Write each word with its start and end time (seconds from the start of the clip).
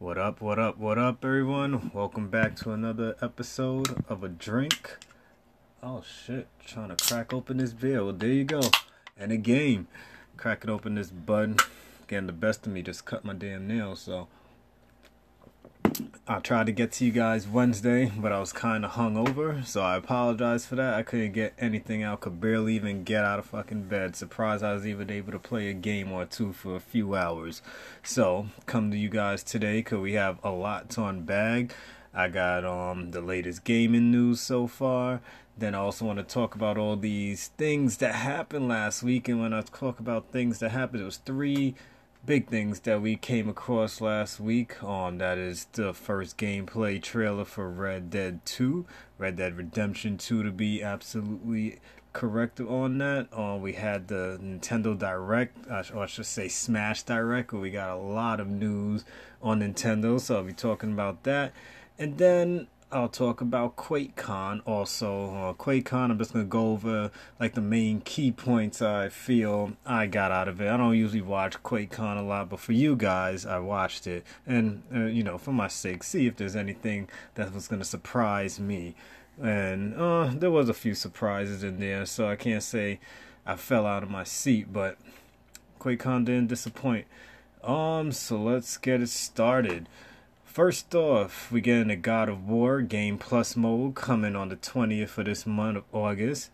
What 0.00 0.16
up, 0.16 0.40
what 0.40 0.58
up, 0.58 0.78
what 0.78 0.96
up, 0.96 1.22
everyone? 1.26 1.90
Welcome 1.92 2.30
back 2.30 2.56
to 2.56 2.70
another 2.70 3.16
episode 3.20 4.02
of 4.08 4.24
A 4.24 4.30
Drink. 4.30 4.96
Oh 5.82 6.02
shit, 6.02 6.48
trying 6.64 6.88
to 6.88 6.96
crack 6.96 7.34
open 7.34 7.58
this 7.58 7.74
beer. 7.74 8.02
Well, 8.02 8.14
there 8.14 8.30
you 8.30 8.44
go. 8.44 8.62
And 9.18 9.30
a 9.30 9.36
game. 9.36 9.88
Cracking 10.38 10.70
open 10.70 10.94
this 10.94 11.10
bud. 11.10 11.60
Getting 12.08 12.28
the 12.28 12.32
best 12.32 12.66
of 12.66 12.72
me, 12.72 12.80
just 12.80 13.04
cut 13.04 13.26
my 13.26 13.34
damn 13.34 13.68
nails, 13.68 14.00
so. 14.00 14.28
I 16.30 16.38
tried 16.38 16.66
to 16.66 16.72
get 16.72 16.92
to 16.92 17.04
you 17.04 17.10
guys 17.10 17.48
Wednesday, 17.48 18.12
but 18.16 18.30
I 18.30 18.38
was 18.38 18.52
kind 18.52 18.84
of 18.84 18.92
hungover, 18.92 19.66
so 19.66 19.82
I 19.82 19.96
apologize 19.96 20.64
for 20.64 20.76
that. 20.76 20.94
I 20.94 21.02
couldn't 21.02 21.32
get 21.32 21.54
anything 21.58 22.04
out, 22.04 22.20
could 22.20 22.40
barely 22.40 22.76
even 22.76 23.02
get 23.02 23.24
out 23.24 23.40
of 23.40 23.46
fucking 23.46 23.88
bed. 23.88 24.14
Surprised 24.14 24.62
I 24.62 24.74
was 24.74 24.86
even 24.86 25.10
able 25.10 25.32
to 25.32 25.40
play 25.40 25.68
a 25.70 25.72
game 25.72 26.12
or 26.12 26.24
two 26.24 26.52
for 26.52 26.76
a 26.76 26.80
few 26.80 27.16
hours. 27.16 27.62
So, 28.04 28.46
come 28.66 28.92
to 28.92 28.96
you 28.96 29.08
guys 29.08 29.42
today 29.42 29.78
because 29.78 29.98
we 29.98 30.12
have 30.12 30.38
a 30.44 30.52
lot 30.52 30.88
to 30.90 31.00
unbag. 31.00 31.72
I 32.14 32.28
got 32.28 32.64
um 32.64 33.10
the 33.10 33.20
latest 33.20 33.64
gaming 33.64 34.12
news 34.12 34.40
so 34.40 34.68
far. 34.68 35.22
Then 35.58 35.74
I 35.74 35.78
also 35.78 36.04
want 36.04 36.20
to 36.20 36.24
talk 36.24 36.54
about 36.54 36.78
all 36.78 36.94
these 36.94 37.48
things 37.58 37.96
that 37.96 38.14
happened 38.14 38.68
last 38.68 39.02
week. 39.02 39.26
And 39.28 39.40
when 39.40 39.52
I 39.52 39.62
talk 39.62 39.98
about 39.98 40.30
things 40.30 40.60
that 40.60 40.70
happened, 40.70 41.02
it 41.02 41.06
was 41.06 41.16
three 41.16 41.74
big 42.24 42.48
things 42.48 42.80
that 42.80 43.00
we 43.00 43.16
came 43.16 43.48
across 43.48 44.00
last 44.00 44.40
week. 44.40 44.82
Um, 44.82 45.18
that 45.18 45.38
is 45.38 45.66
the 45.72 45.94
first 45.94 46.36
gameplay 46.36 47.02
trailer 47.02 47.44
for 47.44 47.68
Red 47.68 48.10
Dead 48.10 48.44
2, 48.44 48.86
Red 49.18 49.36
Dead 49.36 49.56
Redemption 49.56 50.18
2 50.18 50.42
to 50.42 50.50
be 50.50 50.82
absolutely 50.82 51.78
correct 52.12 52.60
on 52.60 52.98
that. 52.98 53.28
Uh, 53.32 53.56
we 53.56 53.74
had 53.74 54.08
the 54.08 54.38
Nintendo 54.42 54.98
Direct, 54.98 55.56
or 55.68 56.02
I 56.02 56.06
should 56.06 56.26
say 56.26 56.48
Smash 56.48 57.02
Direct, 57.02 57.52
where 57.52 57.62
we 57.62 57.70
got 57.70 57.90
a 57.90 58.00
lot 58.00 58.40
of 58.40 58.48
news 58.48 59.04
on 59.42 59.60
Nintendo. 59.60 60.20
So 60.20 60.36
I'll 60.36 60.44
be 60.44 60.52
talking 60.52 60.92
about 60.92 61.22
that. 61.24 61.52
And 61.98 62.18
then 62.18 62.68
I'll 62.92 63.08
talk 63.08 63.40
about 63.40 63.76
QuakeCon 63.76 64.62
also. 64.66 65.26
Uh, 65.32 65.52
QuakeCon, 65.52 66.10
I'm 66.10 66.18
just 66.18 66.32
gonna 66.32 66.44
go 66.44 66.72
over 66.72 67.12
like 67.38 67.54
the 67.54 67.60
main 67.60 68.00
key 68.00 68.32
points 68.32 68.82
I 68.82 69.10
feel 69.10 69.74
I 69.86 70.08
got 70.08 70.32
out 70.32 70.48
of 70.48 70.60
it. 70.60 70.68
I 70.68 70.76
don't 70.76 70.96
usually 70.96 71.22
watch 71.22 71.62
QuakeCon 71.62 72.18
a 72.18 72.22
lot, 72.22 72.48
but 72.48 72.58
for 72.58 72.72
you 72.72 72.96
guys, 72.96 73.46
I 73.46 73.60
watched 73.60 74.08
it, 74.08 74.26
and 74.44 74.82
uh, 74.92 75.04
you 75.04 75.22
know, 75.22 75.38
for 75.38 75.52
my 75.52 75.68
sake, 75.68 76.02
see 76.02 76.26
if 76.26 76.34
there's 76.34 76.56
anything 76.56 77.08
that 77.36 77.54
was 77.54 77.68
gonna 77.68 77.84
surprise 77.84 78.58
me. 78.58 78.96
And 79.40 79.94
uh, 79.94 80.32
there 80.34 80.50
was 80.50 80.68
a 80.68 80.74
few 80.74 80.96
surprises 80.96 81.62
in 81.62 81.78
there, 81.78 82.04
so 82.06 82.28
I 82.28 82.34
can't 82.34 82.62
say 82.62 82.98
I 83.46 83.54
fell 83.54 83.86
out 83.86 84.02
of 84.02 84.10
my 84.10 84.24
seat, 84.24 84.72
but 84.72 84.98
QuakeCon 85.78 86.24
didn't 86.24 86.48
disappoint. 86.48 87.06
Um, 87.62 88.10
so 88.10 88.36
let's 88.42 88.76
get 88.78 89.00
it 89.00 89.10
started. 89.10 89.88
First 90.50 90.96
off, 90.96 91.52
we 91.52 91.60
get 91.60 91.86
the 91.86 91.94
God 91.94 92.28
of 92.28 92.48
War 92.48 92.82
Game 92.82 93.18
Plus 93.18 93.54
mode 93.54 93.94
coming 93.94 94.34
on 94.34 94.48
the 94.48 94.56
20th 94.56 95.16
of 95.16 95.26
this 95.26 95.46
month 95.46 95.76
of 95.76 95.84
August. 95.92 96.50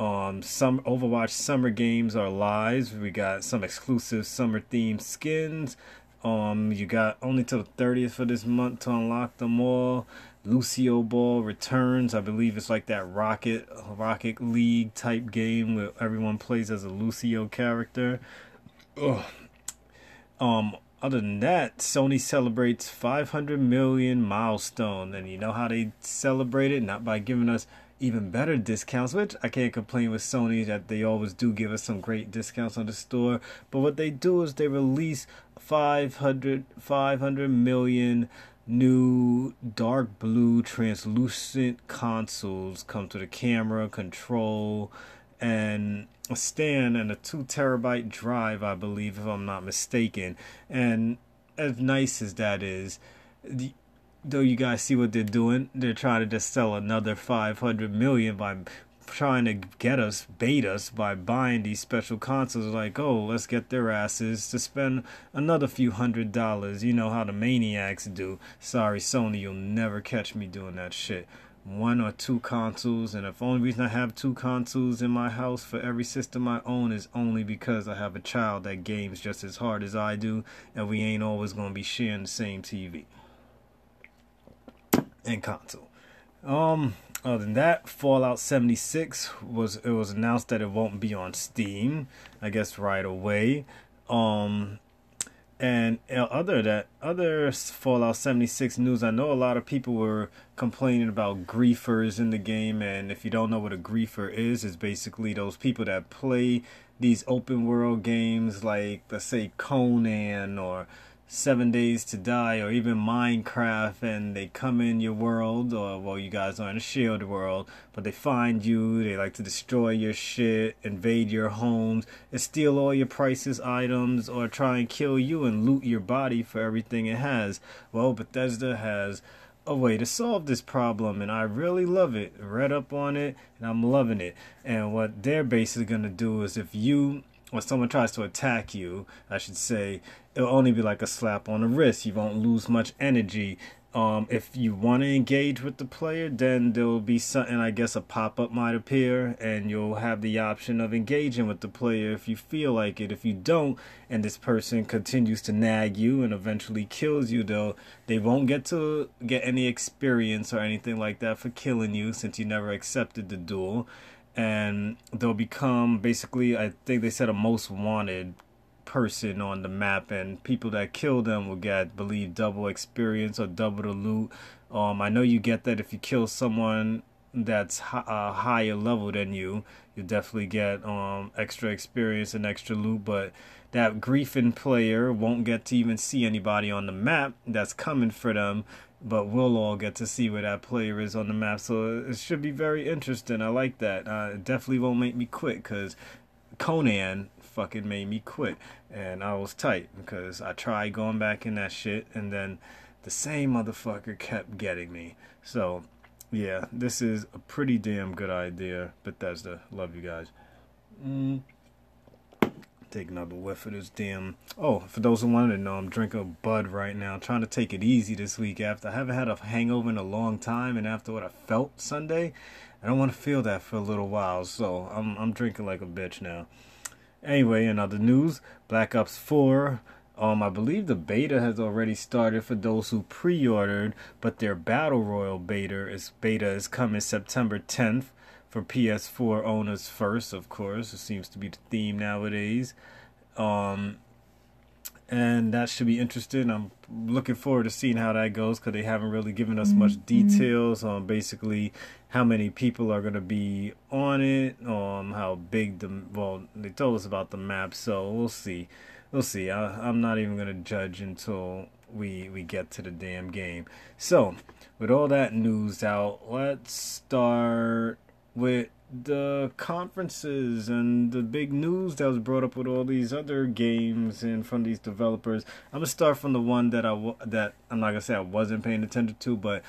Um, 0.00 0.42
some 0.42 0.80
Overwatch 0.80 1.30
summer 1.30 1.70
games 1.70 2.16
are 2.16 2.28
live. 2.28 2.92
We 3.00 3.12
got 3.12 3.44
some 3.44 3.62
exclusive 3.62 4.26
summer 4.26 4.60
themed 4.60 5.00
skins. 5.00 5.76
Um, 6.24 6.72
you 6.72 6.86
got 6.86 7.18
only 7.22 7.44
till 7.44 7.62
the 7.62 7.84
30th 7.84 8.18
of 8.18 8.26
this 8.26 8.44
month 8.44 8.80
to 8.80 8.90
unlock 8.90 9.36
them 9.36 9.60
all. 9.60 10.08
Lucio 10.44 11.04
Ball 11.04 11.44
returns. 11.44 12.16
I 12.16 12.22
believe 12.22 12.56
it's 12.56 12.68
like 12.68 12.86
that 12.86 13.08
Rocket 13.08 13.68
Rocket 13.96 14.42
League 14.42 14.92
type 14.94 15.30
game 15.30 15.76
where 15.76 15.92
everyone 16.00 16.38
plays 16.38 16.68
as 16.68 16.82
a 16.82 16.88
Lucio 16.88 17.46
character. 17.46 18.18
Ugh. 19.00 19.22
Um, 20.40 20.76
other 21.02 21.20
than 21.20 21.40
that, 21.40 21.78
Sony 21.78 22.20
celebrates 22.20 22.88
500 22.88 23.60
million 23.60 24.22
milestone, 24.22 25.14
and 25.14 25.28
you 25.28 25.38
know 25.38 25.52
how 25.52 25.68
they 25.68 25.92
celebrate 26.00 26.72
it? 26.72 26.82
Not 26.82 27.04
by 27.04 27.18
giving 27.18 27.48
us 27.48 27.66
even 27.98 28.30
better 28.30 28.56
discounts, 28.56 29.14
which 29.14 29.34
I 29.42 29.48
can't 29.48 29.72
complain 29.72 30.10
with 30.10 30.22
Sony 30.22 30.66
that 30.66 30.88
they 30.88 31.02
always 31.02 31.32
do 31.32 31.52
give 31.52 31.72
us 31.72 31.82
some 31.82 32.00
great 32.00 32.30
discounts 32.30 32.76
on 32.76 32.86
the 32.86 32.92
store. 32.92 33.40
But 33.70 33.80
what 33.80 33.96
they 33.96 34.10
do 34.10 34.42
is 34.42 34.54
they 34.54 34.68
release 34.68 35.26
500, 35.58 36.64
500 36.78 37.48
million 37.48 38.28
new 38.66 39.54
dark 39.74 40.18
blue 40.18 40.62
translucent 40.62 41.86
consoles 41.88 42.82
come 42.82 43.08
to 43.08 43.18
the 43.18 43.26
camera, 43.26 43.88
control, 43.88 44.90
and 45.40 46.06
a 46.30 46.36
stand 46.36 46.96
and 46.96 47.10
a 47.10 47.16
two 47.16 47.44
terabyte 47.44 48.08
drive, 48.08 48.62
I 48.62 48.74
believe, 48.74 49.18
if 49.18 49.26
I'm 49.26 49.44
not 49.44 49.64
mistaken. 49.64 50.36
And 50.68 51.18
as 51.58 51.78
nice 51.78 52.20
as 52.22 52.34
that 52.34 52.62
is, 52.62 52.98
the, 53.44 53.72
though 54.24 54.40
you 54.40 54.56
guys 54.56 54.82
see 54.82 54.96
what 54.96 55.12
they're 55.12 55.22
doing, 55.22 55.70
they're 55.74 55.94
trying 55.94 56.20
to 56.20 56.26
just 56.26 56.52
sell 56.52 56.74
another 56.74 57.14
500 57.14 57.92
million 57.92 58.36
by 58.36 58.56
trying 59.06 59.44
to 59.44 59.54
get 59.78 60.00
us, 60.00 60.26
bait 60.38 60.64
us 60.64 60.90
by 60.90 61.14
buying 61.14 61.62
these 61.62 61.80
special 61.80 62.18
consoles. 62.18 62.66
Like, 62.66 62.98
oh, 62.98 63.26
let's 63.26 63.46
get 63.46 63.70
their 63.70 63.90
asses 63.90 64.50
to 64.50 64.58
spend 64.58 65.04
another 65.32 65.68
few 65.68 65.92
hundred 65.92 66.32
dollars. 66.32 66.82
You 66.82 66.92
know 66.92 67.10
how 67.10 67.24
the 67.24 67.32
maniacs 67.32 68.06
do. 68.06 68.38
Sorry, 68.58 68.98
Sony, 68.98 69.40
you'll 69.40 69.54
never 69.54 70.00
catch 70.00 70.34
me 70.34 70.46
doing 70.46 70.74
that 70.76 70.92
shit 70.92 71.28
one 71.66 72.00
or 72.00 72.12
two 72.12 72.38
consoles 72.40 73.12
and 73.14 73.26
if 73.26 73.42
only 73.42 73.60
reason 73.60 73.84
I 73.84 73.88
have 73.88 74.14
two 74.14 74.34
consoles 74.34 75.02
in 75.02 75.10
my 75.10 75.28
house 75.28 75.64
for 75.64 75.80
every 75.80 76.04
system 76.04 76.46
I 76.46 76.60
own 76.64 76.92
is 76.92 77.08
only 77.12 77.42
because 77.42 77.88
I 77.88 77.96
have 77.96 78.14
a 78.14 78.20
child 78.20 78.62
that 78.64 78.84
games 78.84 79.20
just 79.20 79.42
as 79.42 79.56
hard 79.56 79.82
as 79.82 79.96
I 79.96 80.14
do 80.14 80.44
and 80.76 80.88
we 80.88 81.00
ain't 81.02 81.24
always 81.24 81.52
gonna 81.52 81.74
be 81.74 81.82
sharing 81.82 82.22
the 82.22 82.28
same 82.28 82.62
TV 82.62 83.04
and 85.24 85.42
console. 85.42 85.88
Um 86.44 86.94
other 87.24 87.38
than 87.38 87.54
that, 87.54 87.88
Fallout 87.88 88.38
76 88.38 89.42
was 89.42 89.76
it 89.76 89.90
was 89.90 90.12
announced 90.12 90.48
that 90.48 90.62
it 90.62 90.70
won't 90.70 91.00
be 91.00 91.12
on 91.12 91.34
Steam, 91.34 92.06
I 92.40 92.50
guess 92.50 92.78
right 92.78 93.04
away. 93.04 93.64
Um 94.08 94.78
and 95.58 95.98
uh, 96.10 96.24
other 96.24 96.60
that 96.62 96.86
other 97.00 97.50
Fallout 97.50 98.16
76 98.16 98.78
news, 98.78 99.02
I 99.02 99.10
know 99.10 99.32
a 99.32 99.34
lot 99.34 99.56
of 99.56 99.64
people 99.64 99.94
were 99.94 100.30
complaining 100.56 101.08
about 101.08 101.46
griefers 101.46 102.18
in 102.18 102.30
the 102.30 102.38
game, 102.38 102.82
and 102.82 103.10
if 103.10 103.24
you 103.24 103.30
don't 103.30 103.50
know 103.50 103.58
what 103.58 103.72
a 103.72 103.78
griefer 103.78 104.32
is, 104.32 104.64
it's 104.64 104.76
basically 104.76 105.32
those 105.32 105.56
people 105.56 105.84
that 105.86 106.10
play 106.10 106.62
these 106.98 107.24
open 107.26 107.66
world 107.66 108.02
games 108.02 108.64
like 108.64 109.02
let's 109.10 109.26
say 109.26 109.52
Conan 109.58 110.58
or 110.58 110.86
Seven 111.28 111.72
Days 111.72 112.04
to 112.04 112.16
Die 112.16 112.60
or 112.60 112.70
even 112.70 112.94
Minecraft 112.94 114.00
and 114.00 114.36
they 114.36 114.46
come 114.46 114.80
in 114.80 115.00
your 115.00 115.12
world 115.12 115.74
or 115.74 116.00
well 116.00 116.16
you 116.16 116.30
guys 116.30 116.60
are 116.60 116.70
in 116.70 116.76
a 116.76 116.80
shield 116.80 117.24
world 117.24 117.68
but 117.92 118.04
they 118.04 118.12
find 118.12 118.64
you 118.64 119.02
they 119.02 119.16
like 119.16 119.34
to 119.34 119.42
destroy 119.42 119.90
your 119.90 120.12
shit 120.12 120.76
invade 120.84 121.28
your 121.28 121.48
homes 121.48 122.06
and 122.30 122.40
steal 122.40 122.78
all 122.78 122.94
your 122.94 123.08
priceless 123.08 123.58
items 123.58 124.28
or 124.28 124.46
try 124.46 124.78
and 124.78 124.88
kill 124.88 125.18
you 125.18 125.44
and 125.44 125.66
loot 125.66 125.82
your 125.82 125.98
body 125.98 126.44
for 126.44 126.60
everything 126.60 127.06
it 127.06 127.18
has. 127.18 127.58
Well 127.90 128.12
Bethesda 128.12 128.76
has 128.76 129.20
a 129.66 129.74
way 129.74 129.98
to 129.98 130.06
solve 130.06 130.46
this 130.46 130.60
problem 130.60 131.20
and 131.20 131.32
I 131.32 131.42
really 131.42 131.86
love 131.86 132.14
it. 132.14 132.34
Read 132.38 132.70
up 132.70 132.92
on 132.92 133.16
it 133.16 133.34
and 133.58 133.68
I'm 133.68 133.82
loving 133.82 134.20
it. 134.20 134.36
And 134.64 134.94
what 134.94 135.24
they're 135.24 135.42
basically 135.42 135.86
to 135.86 136.08
do 136.08 136.44
is 136.44 136.56
if 136.56 136.72
you 136.72 137.24
or 137.52 137.60
someone 137.60 137.88
tries 137.88 138.12
to 138.12 138.22
attack 138.22 138.74
you, 138.74 139.06
I 139.30 139.38
should 139.38 139.56
say, 139.56 140.00
it'll 140.36 140.50
only 140.50 140.70
be 140.70 140.82
like 140.82 141.02
a 141.02 141.06
slap 141.06 141.48
on 141.48 141.62
the 141.62 141.66
wrist. 141.66 142.06
You 142.06 142.12
won't 142.12 142.36
lose 142.36 142.68
much 142.68 142.92
energy. 143.00 143.58
Um, 143.94 144.26
if 144.28 144.54
you 144.54 144.74
want 144.74 145.02
to 145.02 145.16
engage 145.16 145.62
with 145.62 145.78
the 145.78 145.86
player, 145.86 146.28
then 146.28 146.74
there 146.74 146.84
will 146.84 147.00
be 147.00 147.18
something, 147.18 147.56
I 147.56 147.70
guess, 147.70 147.96
a 147.96 148.02
pop 148.02 148.38
up 148.38 148.52
might 148.52 148.74
appear, 148.74 149.38
and 149.40 149.70
you'll 149.70 149.94
have 149.94 150.20
the 150.20 150.38
option 150.38 150.82
of 150.82 150.92
engaging 150.92 151.46
with 151.46 151.60
the 151.60 151.68
player 151.68 152.12
if 152.12 152.28
you 152.28 152.36
feel 152.36 152.74
like 152.74 153.00
it. 153.00 153.10
If 153.10 153.24
you 153.24 153.32
don't, 153.32 153.78
and 154.10 154.22
this 154.22 154.36
person 154.36 154.84
continues 154.84 155.40
to 155.42 155.52
nag 155.52 155.96
you 155.96 156.22
and 156.22 156.34
eventually 156.34 156.84
kills 156.84 157.30
you, 157.30 157.42
though, 157.42 157.74
they 158.06 158.18
won't 158.18 158.48
get 158.48 158.66
to 158.66 159.08
get 159.24 159.40
any 159.42 159.66
experience 159.66 160.52
or 160.52 160.58
anything 160.58 160.98
like 160.98 161.20
that 161.20 161.38
for 161.38 161.48
killing 161.48 161.94
you 161.94 162.12
since 162.12 162.38
you 162.38 162.44
never 162.44 162.72
accepted 162.72 163.30
the 163.30 163.38
duel 163.38 163.88
and 164.36 164.98
they'll 165.14 165.32
become 165.32 165.98
basically 165.98 166.56
I 166.56 166.74
think 166.84 167.00
they 167.00 167.08
said 167.08 167.30
a 167.30 167.32
most 167.32 167.70
wanted 167.70 168.34
person 168.96 169.42
on 169.42 169.60
the 169.60 169.68
map 169.68 170.10
and 170.10 170.42
people 170.42 170.70
that 170.70 170.94
kill 170.94 171.20
them 171.20 171.46
will 171.46 171.54
get 171.54 171.94
believe 171.94 172.34
double 172.34 172.66
experience 172.66 173.38
or 173.38 173.46
double 173.46 173.82
the 173.82 173.90
loot 173.90 174.30
um 174.70 175.02
I 175.02 175.10
know 175.10 175.20
you 175.20 175.38
get 175.38 175.64
that 175.64 175.78
if 175.78 175.92
you 175.92 175.98
kill 175.98 176.26
someone 176.26 177.02
that's 177.34 177.80
a 177.92 177.96
uh, 177.98 178.32
higher 178.32 178.74
level 178.74 179.12
than 179.12 179.34
you 179.34 179.64
you 179.94 180.02
definitely 180.02 180.46
get 180.46 180.82
um 180.86 181.30
extra 181.36 181.68
experience 181.68 182.32
and 182.32 182.46
extra 182.46 182.74
loot 182.74 183.04
but 183.04 183.32
that 183.72 184.00
griefing 184.00 184.54
player 184.54 185.12
won't 185.12 185.44
get 185.44 185.66
to 185.66 185.76
even 185.76 185.98
see 185.98 186.24
anybody 186.24 186.70
on 186.70 186.86
the 186.86 186.92
map 186.92 187.34
that's 187.46 187.74
coming 187.74 188.10
for 188.10 188.32
them 188.32 188.64
but 189.02 189.26
we'll 189.26 189.58
all 189.58 189.76
get 189.76 189.94
to 189.96 190.06
see 190.06 190.30
where 190.30 190.40
that 190.40 190.62
player 190.62 191.00
is 191.00 191.14
on 191.14 191.28
the 191.28 191.34
map. 191.34 191.60
So 191.60 191.98
it 192.08 192.16
should 192.16 192.40
be 192.40 192.50
very 192.50 192.88
interesting. 192.88 193.42
I 193.42 193.48
like 193.48 193.78
that. 193.78 194.08
Uh, 194.08 194.30
it 194.32 194.44
definitely 194.44 194.78
won't 194.78 194.98
make 194.98 195.14
me 195.14 195.26
quit 195.26 195.58
because 195.58 195.96
Conan 196.58 197.30
fucking 197.40 197.88
made 197.88 198.08
me 198.08 198.20
quit, 198.24 198.56
and 198.92 199.24
I 199.24 199.34
was 199.34 199.54
tight 199.54 199.88
because 199.96 200.40
I 200.40 200.52
tried 200.52 200.92
going 200.92 201.18
back 201.18 201.46
in 201.46 201.54
that 201.54 201.72
shit, 201.72 202.06
and 202.14 202.32
then 202.32 202.58
the 203.02 203.10
same 203.10 203.54
motherfucker 203.54 204.18
kept 204.18 204.58
getting 204.58 204.92
me. 204.92 205.16
So, 205.42 205.84
yeah, 206.30 206.66
this 206.72 207.00
is 207.00 207.24
a 207.32 207.38
pretty 207.38 207.78
damn 207.78 208.14
good 208.14 208.30
idea. 208.30 208.92
Bethesda, 209.04 209.62
love 209.70 209.94
you 209.94 210.02
guys. 210.02 210.26
Mm. 211.04 211.40
Take 212.90 213.10
another 213.10 213.34
whiff 213.34 213.66
of 213.66 213.72
this 213.72 213.88
damn. 213.88 214.36
Oh, 214.56 214.80
for 214.80 215.00
those 215.00 215.20
who 215.20 215.28
wanted 215.28 215.56
to 215.56 215.62
know, 215.62 215.76
I'm 215.76 215.88
drinking 215.88 216.36
Bud 216.42 216.68
right 216.68 216.96
now. 216.96 217.18
trying 217.18 217.40
to 217.40 217.46
take 217.46 217.72
it 217.72 217.82
easy 217.82 218.14
this 218.14 218.38
week 218.38 218.60
after 218.60 218.88
I 218.88 218.92
haven't 218.92 219.14
had 219.14 219.28
a 219.28 219.36
hangover 219.36 219.90
in 219.90 219.98
a 219.98 220.02
long 220.02 220.38
time, 220.38 220.76
and 220.76 220.86
after 220.86 221.12
what 221.12 221.22
I 221.22 221.28
felt 221.46 221.80
Sunday, 221.80 222.32
I 222.86 222.90
don't 222.90 223.00
want 223.00 223.10
to 223.12 223.18
feel 223.18 223.42
that 223.42 223.62
for 223.62 223.74
a 223.78 223.80
little 223.80 224.08
while. 224.08 224.44
So 224.44 224.88
I'm 224.94 225.18
I'm 225.18 225.32
drinking 225.32 225.66
like 225.66 225.82
a 225.82 225.86
bitch 225.86 226.22
now. 226.22 226.46
Anyway, 227.20 227.66
in 227.66 227.80
other 227.80 227.98
news, 227.98 228.40
Black 228.68 228.94
Ops 228.94 229.18
4. 229.18 229.80
Um, 230.16 230.40
I 230.40 230.50
believe 230.50 230.86
the 230.86 230.94
beta 230.94 231.40
has 231.40 231.58
already 231.58 231.96
started 231.96 232.44
for 232.44 232.54
those 232.54 232.90
who 232.90 233.02
pre-ordered, 233.02 233.92
but 234.20 234.38
their 234.38 234.54
battle 234.54 235.02
royal 235.02 235.40
beta 235.40 235.90
is 235.90 236.12
beta 236.20 236.48
is 236.48 236.68
coming 236.68 237.00
September 237.00 237.58
10th 237.58 238.04
for 238.48 238.62
PS4 238.62 239.44
owners 239.44 239.88
first, 239.88 240.32
of 240.32 240.48
course. 240.48 240.94
It 240.94 240.98
seems 240.98 241.28
to 241.30 241.38
be 241.38 241.48
the 241.48 241.58
theme 241.68 241.98
nowadays. 241.98 242.72
Um, 243.36 243.98
and 245.08 245.54
that 245.54 245.68
should 245.68 245.86
be 245.86 246.00
interesting. 246.00 246.50
I'm 246.50 246.72
looking 246.90 247.34
forward 247.34 247.64
to 247.64 247.70
seeing 247.70 247.96
how 247.96 248.12
that 248.12 248.32
goes 248.32 248.58
because 248.58 248.72
they 248.72 248.82
haven't 248.82 249.10
really 249.10 249.32
given 249.32 249.58
us 249.58 249.72
much 249.72 249.92
mm-hmm. 249.92 250.02
details 250.02 250.82
on 250.82 251.06
basically 251.06 251.72
how 252.08 252.24
many 252.24 252.50
people 252.50 252.92
are 252.92 253.00
going 253.00 253.14
to 253.14 253.20
be 253.20 253.72
on 253.90 254.20
it, 254.20 254.56
um, 254.66 255.12
how 255.12 255.36
big 255.36 255.78
the 255.78 256.02
well 256.12 256.42
they 256.54 256.70
told 256.70 256.96
us 256.96 257.06
about 257.06 257.30
the 257.30 257.36
map, 257.36 257.74
so 257.74 258.10
we'll 258.10 258.28
see, 258.28 258.68
we'll 259.12 259.22
see. 259.22 259.50
I, 259.50 259.88
I'm 259.88 260.00
not 260.00 260.18
even 260.18 260.36
going 260.36 260.48
to 260.48 260.54
judge 260.54 261.00
until 261.00 261.66
we 261.92 262.28
we 262.28 262.42
get 262.42 262.70
to 262.72 262.82
the 262.82 262.90
damn 262.90 263.30
game. 263.30 263.66
So 263.96 264.34
with 264.78 264.90
all 264.90 265.08
that 265.08 265.32
news 265.32 265.84
out, 265.84 266.20
let's 266.28 266.72
start 266.72 267.98
with 268.34 268.68
the 268.92 269.50
conferences 269.56 270.68
and 270.68 271.12
the 271.12 271.22
big 271.22 271.52
news 271.52 271.96
that 271.96 272.06
was 272.06 272.18
brought 272.18 272.44
up 272.44 272.56
with 272.56 272.66
all 272.66 272.84
these 272.84 273.12
other 273.12 273.46
games 273.46 274.22
and 274.22 274.46
from 274.46 274.62
these 274.62 274.78
developers. 274.78 275.44
I'm 275.72 275.78
gonna 275.78 275.86
start 275.86 276.18
from 276.18 276.32
the 276.32 276.40
one 276.40 276.70
that 276.70 276.86
I 276.86 277.14
that 277.24 277.54
I'm 277.70 277.80
not 277.80 277.88
gonna 277.88 278.00
say 278.00 278.14
I 278.14 278.20
wasn't 278.20 278.64
paying 278.64 278.84
attention 278.84 279.16
to, 279.18 279.36
but 279.36 279.62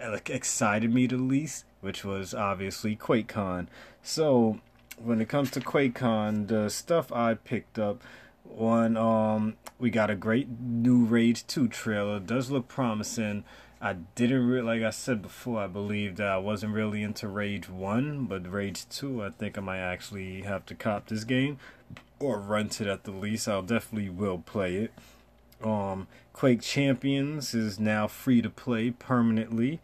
like 0.00 0.30
excited 0.30 0.92
me 0.92 1.06
the 1.06 1.16
least, 1.16 1.64
which 1.80 2.04
was 2.04 2.34
obviously 2.34 2.96
QuakeCon. 2.96 3.68
So 4.02 4.60
when 4.96 5.20
it 5.20 5.28
comes 5.28 5.50
to 5.52 5.60
QuakeCon, 5.60 6.48
the 6.48 6.68
stuff 6.68 7.12
I 7.12 7.34
picked 7.34 7.78
up. 7.78 8.02
One, 8.44 8.96
um, 8.96 9.56
we 9.78 9.90
got 9.90 10.10
a 10.10 10.14
great 10.14 10.48
new 10.60 11.04
Rage 11.04 11.46
2 11.46 11.68
trailer. 11.68 12.20
Does 12.20 12.50
look 12.50 12.68
promising. 12.68 13.44
I 13.84 13.94
didn't 14.14 14.46
really, 14.46 14.62
like 14.62 14.82
I 14.82 14.90
said 14.90 15.22
before, 15.22 15.60
I 15.60 15.66
believe 15.66 16.14
that 16.16 16.28
I 16.28 16.38
wasn't 16.38 16.72
really 16.72 17.02
into 17.02 17.26
Rage 17.26 17.68
1, 17.68 18.26
but 18.26 18.48
Rage 18.48 18.88
2, 18.88 19.24
I 19.24 19.30
think 19.30 19.58
I 19.58 19.60
might 19.60 19.80
actually 19.80 20.42
have 20.42 20.64
to 20.66 20.76
cop 20.76 21.08
this 21.08 21.24
game 21.24 21.58
or 22.20 22.38
rent 22.38 22.80
it 22.80 22.86
at 22.86 23.02
the 23.02 23.10
least. 23.10 23.48
I'll 23.48 23.60
definitely 23.60 24.08
will 24.08 24.38
play 24.38 24.76
it. 24.76 24.92
Um, 25.64 26.06
Quake 26.32 26.62
Champions 26.62 27.54
is 27.54 27.80
now 27.80 28.06
free 28.06 28.40
to 28.40 28.48
play 28.48 28.92
permanently. 28.92 29.80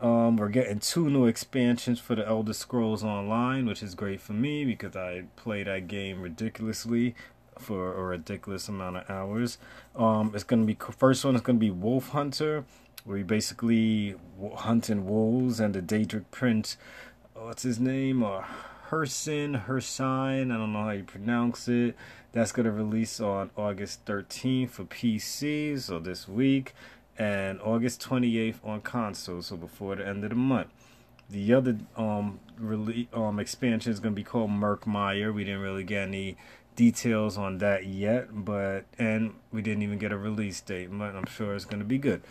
Um, 0.00 0.36
we're 0.36 0.48
getting 0.48 0.80
two 0.80 1.08
new 1.08 1.26
expansions 1.26 2.00
for 2.00 2.16
the 2.16 2.26
Elder 2.26 2.52
Scrolls 2.52 3.04
Online, 3.04 3.64
which 3.64 3.80
is 3.80 3.94
great 3.94 4.20
for 4.20 4.32
me 4.32 4.64
because 4.64 4.96
I 4.96 5.26
play 5.36 5.62
that 5.62 5.86
game 5.86 6.20
ridiculously 6.20 7.14
for 7.60 7.94
a 7.94 8.02
ridiculous 8.02 8.68
amount 8.68 8.96
of 8.96 9.08
hours. 9.08 9.58
Um, 9.94 10.32
it's 10.34 10.44
gonna 10.44 10.64
be 10.64 10.76
first 10.98 11.24
one 11.24 11.36
is 11.36 11.40
gonna 11.40 11.58
be 11.58 11.70
Wolf 11.70 12.08
Hunter 12.08 12.64
where 13.06 13.18
you 13.18 13.24
basically 13.24 14.16
hunting 14.56 15.06
wolves 15.06 15.60
and 15.60 15.74
the 15.74 15.80
Daedric 15.80 16.24
Prince, 16.30 16.76
what's 17.34 17.62
his 17.62 17.78
name, 17.78 18.22
or 18.22 18.44
Hersin, 18.90 19.62
Hersign, 19.62 20.50
I 20.50 20.56
don't 20.58 20.72
know 20.72 20.84
how 20.84 20.90
you 20.90 21.04
pronounce 21.04 21.68
it. 21.68 21.96
That's 22.32 22.52
going 22.52 22.66
to 22.66 22.72
release 22.72 23.20
on 23.20 23.50
August 23.56 24.04
13th 24.04 24.70
for 24.70 24.84
PC, 24.84 25.80
so 25.80 26.00
this 26.00 26.28
week, 26.28 26.74
and 27.16 27.60
August 27.62 28.02
28th 28.02 28.56
on 28.64 28.80
console, 28.80 29.40
so 29.40 29.56
before 29.56 29.96
the 29.96 30.06
end 30.06 30.24
of 30.24 30.30
the 30.30 30.36
month. 30.36 30.68
The 31.28 31.54
other 31.54 31.78
um 31.96 32.38
release 32.56 33.08
um 33.12 33.40
expansion 33.40 33.90
is 33.90 33.98
going 33.98 34.14
to 34.14 34.16
be 34.16 34.22
called 34.22 34.50
Murkmire. 34.50 35.34
We 35.34 35.42
didn't 35.42 35.60
really 35.60 35.82
get 35.82 36.02
any 36.02 36.36
details 36.76 37.36
on 37.36 37.58
that 37.58 37.86
yet, 37.86 38.28
but 38.44 38.84
and 38.96 39.34
we 39.50 39.60
didn't 39.62 39.82
even 39.82 39.98
get 39.98 40.12
a 40.12 40.16
release 40.16 40.60
date, 40.60 40.88
but 40.92 41.16
I'm 41.16 41.26
sure 41.26 41.56
it's 41.56 41.64
going 41.64 41.80
to 41.80 41.84
be 41.84 41.98
good. 41.98 42.22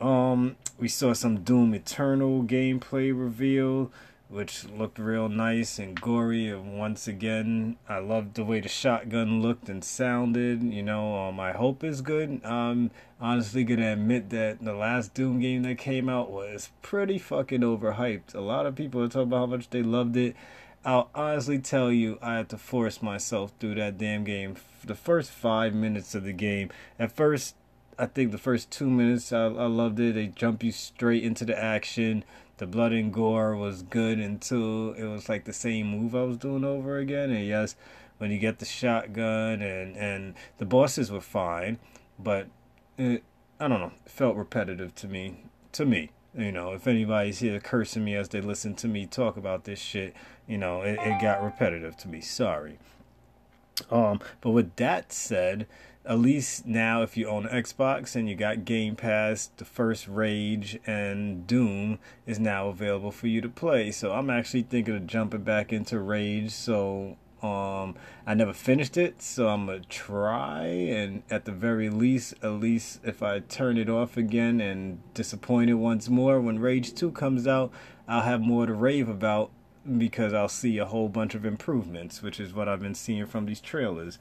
Um, 0.00 0.56
we 0.78 0.88
saw 0.88 1.12
some 1.12 1.42
Doom 1.42 1.74
Eternal 1.74 2.44
gameplay 2.44 3.12
reveal, 3.12 3.90
which 4.28 4.64
looked 4.64 4.98
real 4.98 5.28
nice 5.28 5.78
and 5.78 6.00
gory. 6.00 6.48
And 6.48 6.78
once 6.78 7.08
again, 7.08 7.76
I 7.88 7.98
loved 7.98 8.34
the 8.34 8.44
way 8.44 8.60
the 8.60 8.68
shotgun 8.68 9.42
looked 9.42 9.68
and 9.68 9.82
sounded. 9.82 10.62
You 10.62 10.82
know, 10.82 11.16
um, 11.16 11.40
I 11.40 11.52
hope 11.52 11.82
it's 11.82 12.00
good. 12.00 12.40
I'm 12.44 12.90
honestly 13.20 13.64
gonna 13.64 13.92
admit 13.92 14.30
that 14.30 14.62
the 14.62 14.74
last 14.74 15.14
Doom 15.14 15.40
game 15.40 15.62
that 15.62 15.78
came 15.78 16.08
out 16.08 16.30
was 16.30 16.70
pretty 16.82 17.18
fucking 17.18 17.62
overhyped. 17.62 18.34
A 18.34 18.40
lot 18.40 18.66
of 18.66 18.76
people 18.76 19.02
are 19.02 19.08
talking 19.08 19.22
about 19.22 19.38
how 19.38 19.46
much 19.46 19.70
they 19.70 19.82
loved 19.82 20.16
it. 20.16 20.36
I'll 20.84 21.10
honestly 21.12 21.58
tell 21.58 21.90
you, 21.90 22.18
I 22.22 22.36
had 22.36 22.48
to 22.50 22.56
force 22.56 23.02
myself 23.02 23.52
through 23.58 23.74
that 23.74 23.98
damn 23.98 24.22
game. 24.22 24.56
The 24.84 24.94
first 24.94 25.32
five 25.32 25.74
minutes 25.74 26.14
of 26.14 26.22
the 26.22 26.32
game, 26.32 26.70
at 27.00 27.10
first, 27.10 27.56
I 27.98 28.06
think 28.06 28.30
the 28.30 28.38
first 28.38 28.70
two 28.70 28.88
minutes 28.88 29.32
I, 29.32 29.46
I 29.46 29.66
loved 29.66 29.98
it. 29.98 30.14
They 30.14 30.28
jump 30.28 30.62
you 30.62 30.70
straight 30.70 31.24
into 31.24 31.44
the 31.44 31.58
action. 31.58 32.24
The 32.58 32.66
blood 32.66 32.92
and 32.92 33.12
gore 33.12 33.56
was 33.56 33.82
good 33.82 34.18
until 34.18 34.92
it 34.92 35.04
was 35.04 35.28
like 35.28 35.44
the 35.44 35.52
same 35.52 35.88
move 35.88 36.14
I 36.14 36.22
was 36.22 36.36
doing 36.36 36.64
over 36.64 36.98
again. 36.98 37.30
And 37.30 37.46
yes, 37.46 37.74
when 38.18 38.30
you 38.30 38.38
get 38.38 38.58
the 38.58 38.64
shotgun 38.64 39.62
and 39.62 39.96
and 39.96 40.34
the 40.58 40.64
bosses 40.64 41.10
were 41.10 41.20
fine, 41.20 41.78
but 42.18 42.46
it, 42.96 43.24
I 43.58 43.68
don't 43.68 43.80
know, 43.80 43.92
it 44.04 44.10
felt 44.10 44.36
repetitive 44.36 44.94
to 44.96 45.08
me. 45.08 45.44
To 45.72 45.84
me, 45.84 46.10
you 46.36 46.52
know, 46.52 46.72
if 46.72 46.86
anybody's 46.86 47.40
here 47.40 47.58
cursing 47.60 48.04
me 48.04 48.14
as 48.14 48.28
they 48.28 48.40
listen 48.40 48.74
to 48.76 48.88
me 48.88 49.06
talk 49.06 49.36
about 49.36 49.64
this 49.64 49.78
shit, 49.78 50.14
you 50.46 50.56
know, 50.56 50.82
it, 50.82 50.98
it 51.00 51.20
got 51.20 51.42
repetitive 51.42 51.96
to 51.98 52.08
me. 52.08 52.20
Sorry. 52.20 52.78
Um, 53.90 54.20
but 54.40 54.50
with 54.50 54.76
that 54.76 55.12
said, 55.12 55.66
at 56.08 56.18
least 56.18 56.66
now 56.66 57.02
if 57.02 57.16
you 57.16 57.28
own 57.28 57.44
Xbox 57.46 58.16
and 58.16 58.28
you 58.28 58.34
got 58.34 58.64
Game 58.64 58.96
Pass, 58.96 59.50
the 59.58 59.64
first 59.66 60.08
Rage 60.08 60.78
and 60.86 61.46
Doom 61.46 61.98
is 62.26 62.40
now 62.40 62.68
available 62.68 63.10
for 63.10 63.26
you 63.26 63.42
to 63.42 63.48
play. 63.48 63.90
So 63.90 64.12
I'm 64.12 64.30
actually 64.30 64.62
thinking 64.62 64.96
of 64.96 65.06
jumping 65.06 65.42
back 65.42 65.72
into 65.72 65.98
Rage. 66.00 66.50
So 66.50 67.18
um 67.42 67.94
I 68.26 68.34
never 68.34 68.54
finished 68.54 68.96
it, 68.96 69.20
so 69.20 69.48
I'm 69.48 69.66
gonna 69.66 69.80
try 69.80 70.64
and 70.66 71.22
at 71.30 71.44
the 71.44 71.52
very 71.52 71.90
least, 71.90 72.34
at 72.42 72.52
least 72.52 73.00
if 73.04 73.22
I 73.22 73.40
turn 73.40 73.76
it 73.76 73.90
off 73.90 74.16
again 74.16 74.62
and 74.62 75.00
disappointed 75.12 75.74
once 75.74 76.08
more 76.08 76.40
when 76.40 76.58
Rage 76.58 76.94
2 76.94 77.12
comes 77.12 77.46
out, 77.46 77.70
I'll 78.08 78.22
have 78.22 78.40
more 78.40 78.64
to 78.64 78.72
rave 78.72 79.10
about 79.10 79.50
because 79.96 80.34
I'll 80.34 80.48
see 80.48 80.78
a 80.78 80.84
whole 80.84 81.08
bunch 81.08 81.34
of 81.34 81.44
improvements, 81.44 82.22
which 82.22 82.38
is 82.38 82.52
what 82.52 82.68
I've 82.68 82.80
been 82.80 82.94
seeing 82.94 83.26
from 83.26 83.46
these 83.46 83.60
trailers. 83.60 84.18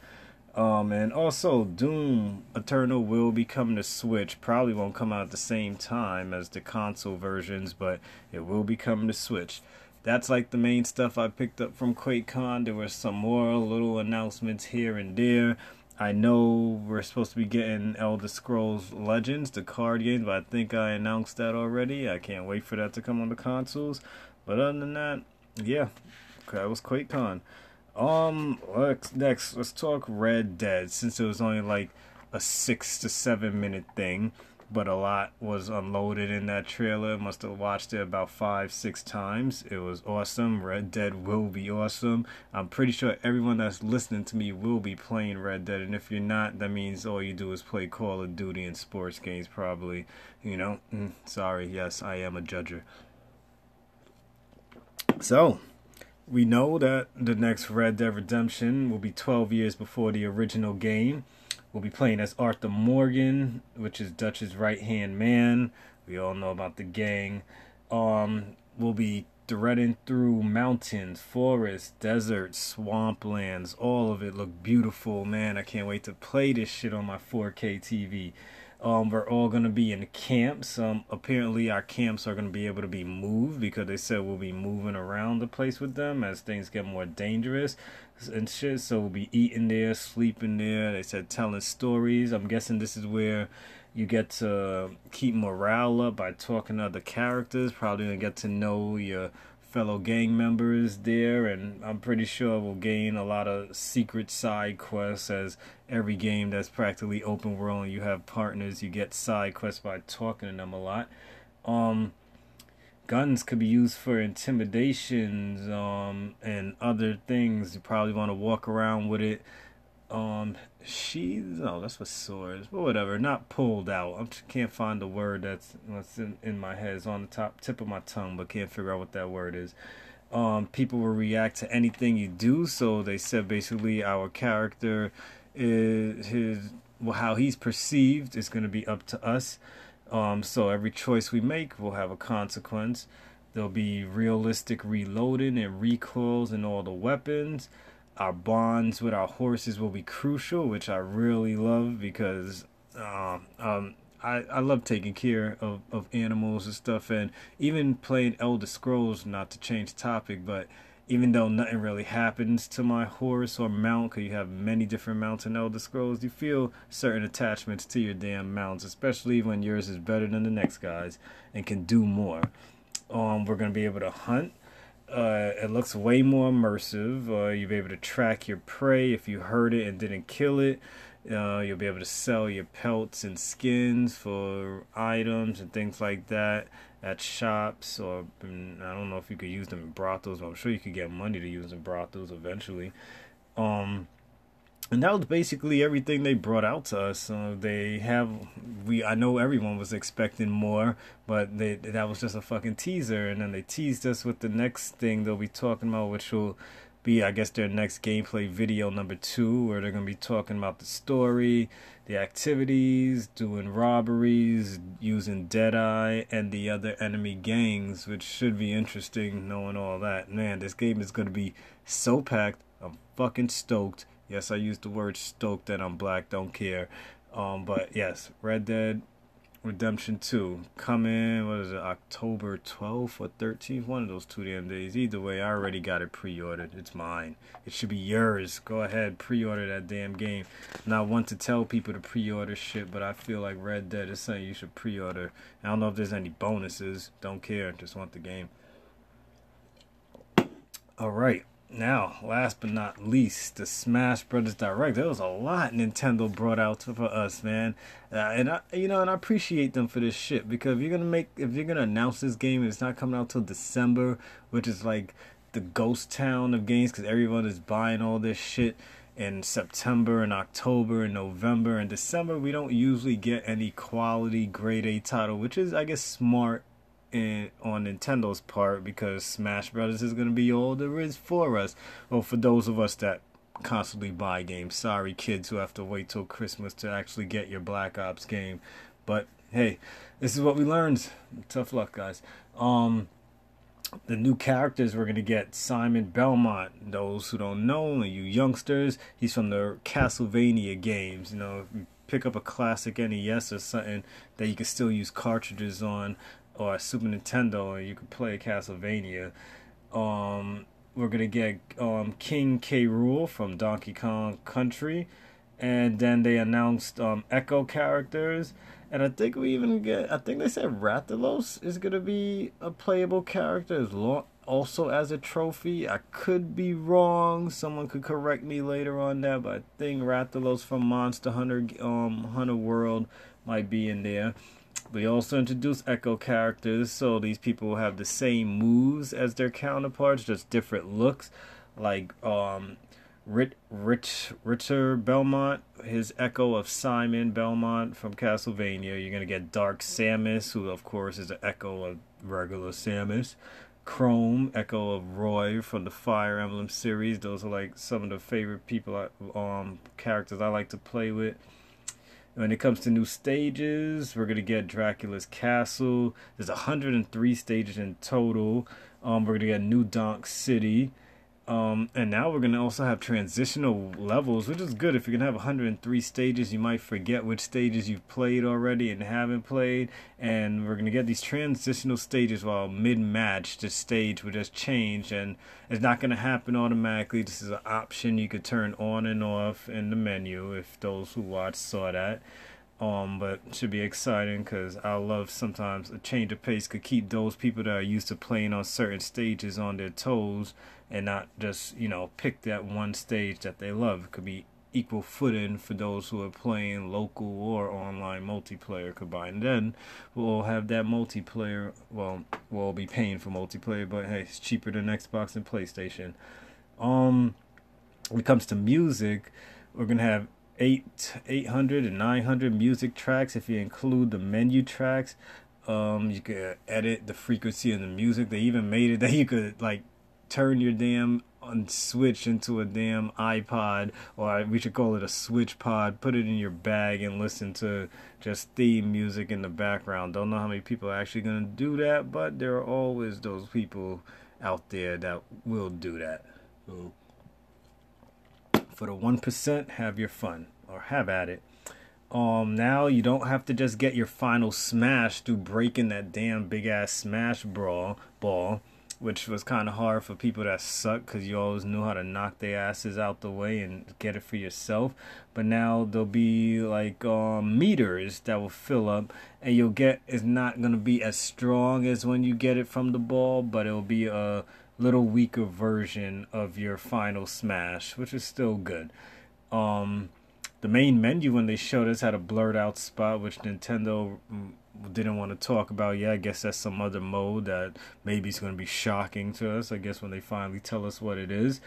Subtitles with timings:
[0.56, 4.42] Um, and also, Doom Eternal will be coming to Switch.
[4.42, 8.00] Probably won't come out at the same time as the console versions, but
[8.32, 9.62] it will be coming to Switch.
[10.02, 12.66] That's like the main stuff I picked up from QuakeCon.
[12.66, 15.58] There were some more little announcements here and there.
[16.00, 20.42] I know we're supposed to be getting Elder Scrolls Legends, the card game, but I
[20.42, 22.10] think I announced that already.
[22.10, 24.00] I can't wait for that to come on the consoles.
[24.46, 25.22] But other than that,
[25.64, 25.90] yeah,
[26.52, 27.42] that was QuakeCon.
[27.96, 31.90] Um, let's next let's talk Red Dead since it was only like
[32.32, 34.34] a six to seven minute thing,
[34.72, 37.18] but a lot was unloaded in that trailer.
[37.18, 39.64] Must have watched it about five, six times.
[39.72, 40.64] It was awesome.
[40.64, 42.28] Red Dead will be awesome.
[42.54, 46.12] I'm pretty sure everyone that's listening to me will be playing Red Dead, and if
[46.12, 49.48] you're not, that means all you do is play Call of Duty and sports games,
[49.48, 50.06] probably.
[50.44, 51.68] You know, mm, sorry.
[51.68, 52.84] Yes, I am a judger.
[55.20, 55.60] So,
[56.28, 60.74] we know that the next Red Dead Redemption will be 12 years before the original
[60.74, 61.24] game,
[61.78, 65.72] We'll be playing as Arthur Morgan, which is Dutch's right hand man.
[66.08, 67.44] We all know about the gang.
[67.92, 73.76] Um, we'll be threading through mountains, forests, deserts, swamplands.
[73.78, 75.56] All of it look beautiful, man.
[75.56, 78.34] I can't wait to play this shit on my 4K TV.
[78.80, 80.78] Um, we're all gonna be in camps.
[80.78, 84.38] Um, apparently our camps are gonna be able to be moved because they said we'll
[84.38, 87.76] be moving around the place with them as things get more dangerous
[88.32, 88.82] and shit.
[88.82, 90.92] So we'll be eating there, sleeping there.
[90.92, 92.32] They said telling stories.
[92.32, 93.50] I'm guessing this is where
[93.96, 97.72] you get to keep morale up by talking to other characters.
[97.72, 99.32] Probably gonna get to know your
[99.70, 104.78] fellow gang members there, and I'm pretty sure we'll gain a lot of secret side
[104.78, 105.30] quests.
[105.30, 105.58] As
[105.90, 110.00] every game that's practically open world, and you have partners, you get side quests by
[110.08, 111.10] talking to them a lot.
[111.66, 112.14] Um,
[113.08, 117.76] guns could be used for intimidations um, and other things.
[117.76, 119.42] You probably want to walk around with it
[120.10, 124.16] um she's no that's what swords but whatever not pulled out.
[124.18, 126.96] I can't find the word that's that's in, in my head.
[126.96, 129.56] It's on the top tip of my tongue but can't figure out what that word
[129.56, 129.76] is.
[130.32, 135.12] Um people will react to anything you do so they said basically our character
[135.54, 136.70] is his
[137.02, 139.60] well how he's perceived is going to be up to us.
[140.10, 143.08] Um so every choice we make will have a consequence.
[143.54, 147.68] There'll be realistic reloading and recoils and all the weapons
[148.18, 153.96] our bonds with our horses will be crucial, which I really love because um, um,
[154.24, 157.10] I, I love taking care of, of animals and stuff.
[157.10, 160.68] And even playing Elder Scrolls, not to change topic, but
[161.08, 165.20] even though nothing really happens to my horse or mount, because you have many different
[165.20, 169.88] mounts in Elder Scrolls, you feel certain attachments to your damn mounts, especially when yours
[169.88, 171.18] is better than the next guy's
[171.54, 172.42] and can do more.
[173.10, 174.52] Um, we're going to be able to hunt
[175.12, 177.30] uh, it looks way more immersive.
[177.30, 180.60] Uh, you'll be able to track your prey if you hurt it and didn't kill
[180.60, 180.80] it.
[181.30, 186.28] Uh, you'll be able to sell your pelts and skins for items and things like
[186.28, 186.68] that
[187.04, 190.40] at shops, or mm, I don't know if you could use them in brothels.
[190.40, 192.92] But I'm sure you could get money to use in brothels eventually.
[193.56, 194.08] Um,
[194.90, 197.30] and that was basically everything they brought out to us.
[197.30, 198.30] Uh, they have
[198.86, 203.28] we I know everyone was expecting more, but they that was just a fucking teaser,
[203.28, 206.58] and then they teased us with the next thing they'll be talking about, which will
[207.04, 210.80] be I guess their next gameplay video number two, where they're gonna be talking about
[210.80, 211.70] the story,
[212.06, 219.50] the activities, doing robberies, using Deadeye and the other enemy gangs, which should be interesting
[219.50, 220.32] knowing all that.
[220.32, 221.54] Man, this game is gonna be
[221.84, 222.62] so packed.
[222.82, 226.90] I'm fucking stoked Yes, I used the word stoked that I'm black, don't care.
[227.34, 229.02] Um, but yes, Red Dead
[229.64, 233.86] Redemption 2 coming, what is it, October 12th or 13th?
[233.86, 234.96] One of those two damn days.
[234.96, 236.72] Either way, I already got it pre ordered.
[236.78, 237.36] It's mine.
[237.66, 238.60] It should be yours.
[238.60, 240.46] Go ahead, pre order that damn game.
[240.86, 244.10] Not want to tell people to pre order shit, but I feel like Red Dead
[244.10, 245.34] is something you should pre order.
[245.64, 247.12] I don't know if there's any bonuses.
[247.20, 247.74] Don't care.
[247.74, 248.50] Just want the game.
[251.00, 251.44] Alright.
[251.70, 254.96] Now, last but not least, the Smash Brothers Direct.
[254.96, 257.76] There was a lot Nintendo brought out for us, man.
[258.12, 260.92] Uh, and I, you know, and I appreciate them for this shit because if you're
[260.92, 264.18] gonna make, if you're gonna announce this game, and it's not coming out till December,
[264.50, 265.14] which is like
[265.52, 268.78] the ghost town of games because everyone is buying all this shit
[269.18, 272.38] in September and October and November and December.
[272.38, 276.64] We don't usually get any quality grade A title, which is, I guess, smart
[277.18, 281.58] in, on Nintendo's part because Smash Brothers is going to be all there is for
[281.58, 281.76] us.
[282.10, 283.22] Or for those of us that
[283.64, 284.76] constantly buy games.
[284.76, 288.60] Sorry, kids who have to wait till Christmas to actually get your Black Ops game.
[289.06, 289.80] But hey,
[290.20, 291.08] this is what we learned.
[291.50, 292.22] Tough luck, guys.
[292.58, 293.08] Um,
[294.06, 296.92] the new characters we're gonna get Simon Belmont.
[296.92, 301.32] Those who don't know, you youngsters, he's from the Castlevania games.
[301.32, 301.66] You know,
[302.08, 304.04] pick up a classic NES or something
[304.38, 306.18] that you can still use cartridges on
[306.58, 309.32] or a Super Nintendo, and you could play Castlevania.
[309.94, 312.86] Um, we're gonna get um, King K.
[312.86, 315.08] Rool from Donkey Kong Country,
[315.60, 318.54] and then they announced um, Echo characters,
[318.92, 320.12] and I think we even get.
[320.12, 325.12] I think they said Rathalos is gonna be a playable character as long also as
[325.12, 325.88] a trophy.
[325.88, 327.50] I could be wrong.
[327.50, 332.32] Someone could correct me later on that, but I think Rathalos from Monster Hunter um
[332.34, 333.08] Hunter World
[333.46, 334.34] might be in there.
[334.92, 340.24] We also introduce Echo characters, so these people have the same moves as their counterparts,
[340.24, 341.30] just different looks.
[341.78, 342.78] Like um,
[343.26, 349.02] Rich, Rich, Richter Belmont, his Echo of Simon Belmont from Castlevania.
[349.02, 353.36] You're gonna get Dark Samus, who of course is an Echo of regular Samus.
[353.86, 357.20] Chrom, Echo of Roy from the Fire Emblem series.
[357.20, 361.12] Those are like some of the favorite people, I, um, characters I like to play
[361.12, 361.36] with.
[362.38, 366.16] When it comes to new stages, we're gonna get Dracula's Castle.
[366.38, 368.68] There's 103 stages in total.
[369.04, 370.92] Um, we're gonna get New Donk City.
[371.48, 374.96] Um, and now we're gonna also have transitional levels, which is good.
[374.96, 379.02] If you're gonna have 103 stages, you might forget which stages you've played already and
[379.02, 379.90] haven't played.
[380.20, 383.60] And we're gonna get these transitional stages while mid-match.
[383.60, 385.38] The stage will just change, and
[385.70, 387.22] it's not gonna happen automatically.
[387.22, 390.52] This is an option you could turn on and off in the menu.
[390.52, 392.22] If those who watched saw that.
[392.80, 397.10] Um, but should be exciting because I love sometimes a change of pace could keep
[397.10, 400.54] those people that are used to playing on certain stages on their toes
[400.92, 404.06] and not just you know pick that one stage that they love.
[404.06, 409.42] It could be equal footing for those who are playing local or online multiplayer combined.
[409.42, 409.76] Then
[410.14, 411.74] we'll have that multiplayer.
[411.90, 416.14] Well, we'll be paying for multiplayer, but hey, it's cheaper than Xbox and PlayStation.
[416.80, 417.34] Um,
[418.10, 419.32] when it comes to music,
[419.74, 420.28] we're gonna have
[420.60, 425.16] eight, 800 and 900 music tracks if you include the menu tracks.
[425.68, 428.30] Um, you could edit the frequency of the music.
[428.30, 429.84] They even made it that you could like
[430.30, 435.08] turn your damn on switch into a damn iPod, or we should call it a
[435.08, 436.02] switch pod.
[436.02, 440.14] Put it in your bag and listen to just theme music in the background.
[440.14, 443.48] Don't know how many people are actually gonna do that, but there are always those
[443.48, 444.02] people
[444.42, 446.26] out there that will do that.
[446.66, 446.92] So
[448.78, 451.42] for the one percent, have your fun or have at it.
[452.12, 456.48] Um, now you don't have to just get your final smash through breaking that damn
[456.48, 458.62] big ass smash brawl ball
[459.00, 462.04] which was kind of hard for people that suck because you always knew how to
[462.04, 464.94] knock their asses out the way and get it for yourself.
[465.34, 470.24] But now there'll be like um, meters that will fill up, and you'll get it's
[470.24, 473.82] not gonna be as strong as when you get it from the ball, but it'll
[473.82, 474.44] be a
[474.80, 478.92] little weaker version of your final smash, which is still good.
[479.52, 480.10] Um,
[480.62, 484.52] the main menu when they showed us had a blurred out spot, which Nintendo mm,
[484.92, 488.40] didn't want to talk about Yeah, I guess that's some other mode that maybe is
[488.40, 489.72] going to be shocking to us.
[489.72, 491.62] I guess when they finally tell us what it is.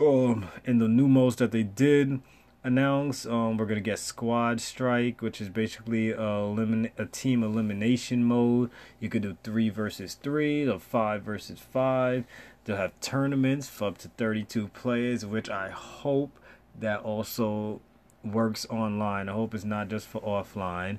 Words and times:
Um, 0.00 0.48
in 0.64 0.78
the 0.78 0.88
new 0.88 1.08
modes 1.08 1.36
that 1.36 1.52
they 1.52 1.62
did 1.62 2.20
announce, 2.64 3.26
um, 3.26 3.56
we're 3.56 3.66
gonna 3.66 3.80
get 3.80 3.98
Squad 3.98 4.60
Strike, 4.60 5.22
which 5.22 5.40
is 5.40 5.48
basically 5.48 6.10
a, 6.10 6.16
elimin- 6.16 6.90
a 6.98 7.06
team 7.06 7.42
elimination 7.42 8.24
mode. 8.24 8.70
You 9.00 9.08
could 9.08 9.22
do 9.22 9.36
three 9.42 9.68
versus 9.70 10.14
three, 10.14 10.68
or 10.68 10.78
five 10.78 11.22
versus 11.22 11.58
five. 11.58 12.24
They'll 12.64 12.76
have 12.76 12.98
tournaments 13.00 13.68
for 13.68 13.88
up 13.88 13.98
to 13.98 14.08
32 14.08 14.68
players, 14.68 15.24
which 15.24 15.48
I 15.48 15.70
hope 15.70 16.38
that 16.78 17.00
also 17.00 17.80
works 18.24 18.66
online. 18.68 19.28
I 19.28 19.32
hope 19.32 19.54
it's 19.54 19.64
not 19.64 19.88
just 19.88 20.06
for 20.06 20.20
offline. 20.20 20.98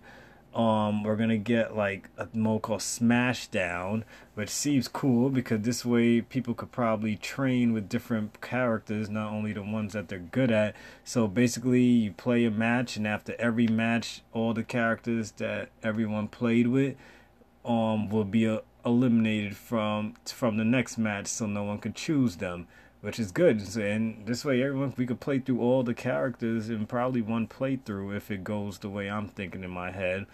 Um, 0.53 1.03
we're 1.03 1.15
gonna 1.15 1.37
get 1.37 1.75
like 1.75 2.09
a 2.17 2.27
mode 2.33 2.63
called 2.63 2.81
Smashdown, 2.81 4.03
which 4.33 4.49
seems 4.49 4.87
cool 4.87 5.29
because 5.29 5.61
this 5.61 5.85
way 5.85 6.21
people 6.21 6.55
could 6.55 6.71
probably 6.71 7.15
train 7.15 7.71
with 7.71 7.87
different 7.87 8.41
characters, 8.41 9.09
not 9.09 9.31
only 9.31 9.53
the 9.53 9.61
ones 9.61 9.93
that 9.93 10.07
they're 10.07 10.19
good 10.19 10.51
at. 10.51 10.75
So 11.03 11.27
basically, 11.27 11.83
you 11.83 12.11
play 12.11 12.45
a 12.45 12.51
match, 12.51 12.97
and 12.97 13.07
after 13.07 13.35
every 13.37 13.67
match, 13.67 14.21
all 14.33 14.53
the 14.55 14.63
characters 14.63 15.31
that 15.33 15.69
everyone 15.83 16.27
played 16.27 16.67
with, 16.67 16.95
um, 17.63 18.09
will 18.09 18.23
be 18.23 18.47
uh, 18.47 18.59
eliminated 18.83 19.55
from 19.55 20.15
from 20.25 20.57
the 20.57 20.65
next 20.65 20.97
match, 20.97 21.27
so 21.27 21.45
no 21.45 21.63
one 21.63 21.77
can 21.77 21.93
choose 21.93 22.37
them 22.37 22.67
which 23.01 23.19
is 23.19 23.31
good. 23.31 23.61
And 23.77 24.25
this 24.25 24.43
way, 24.43 24.61
everyone 24.61 24.93
we 24.97 25.05
could 25.05 25.19
play 25.19 25.39
through 25.39 25.61
all 25.61 25.83
the 25.83 25.93
characters 25.93 26.69
in 26.69 26.85
probably 26.85 27.21
one 27.21 27.47
playthrough 27.47 28.15
if 28.15 28.29
it 28.29 28.43
goes 28.43 28.79
the 28.79 28.89
way 28.89 29.09
I'm 29.09 29.27
thinking 29.27 29.63
in 29.63 29.71
my 29.71 29.91
head. 29.91 30.25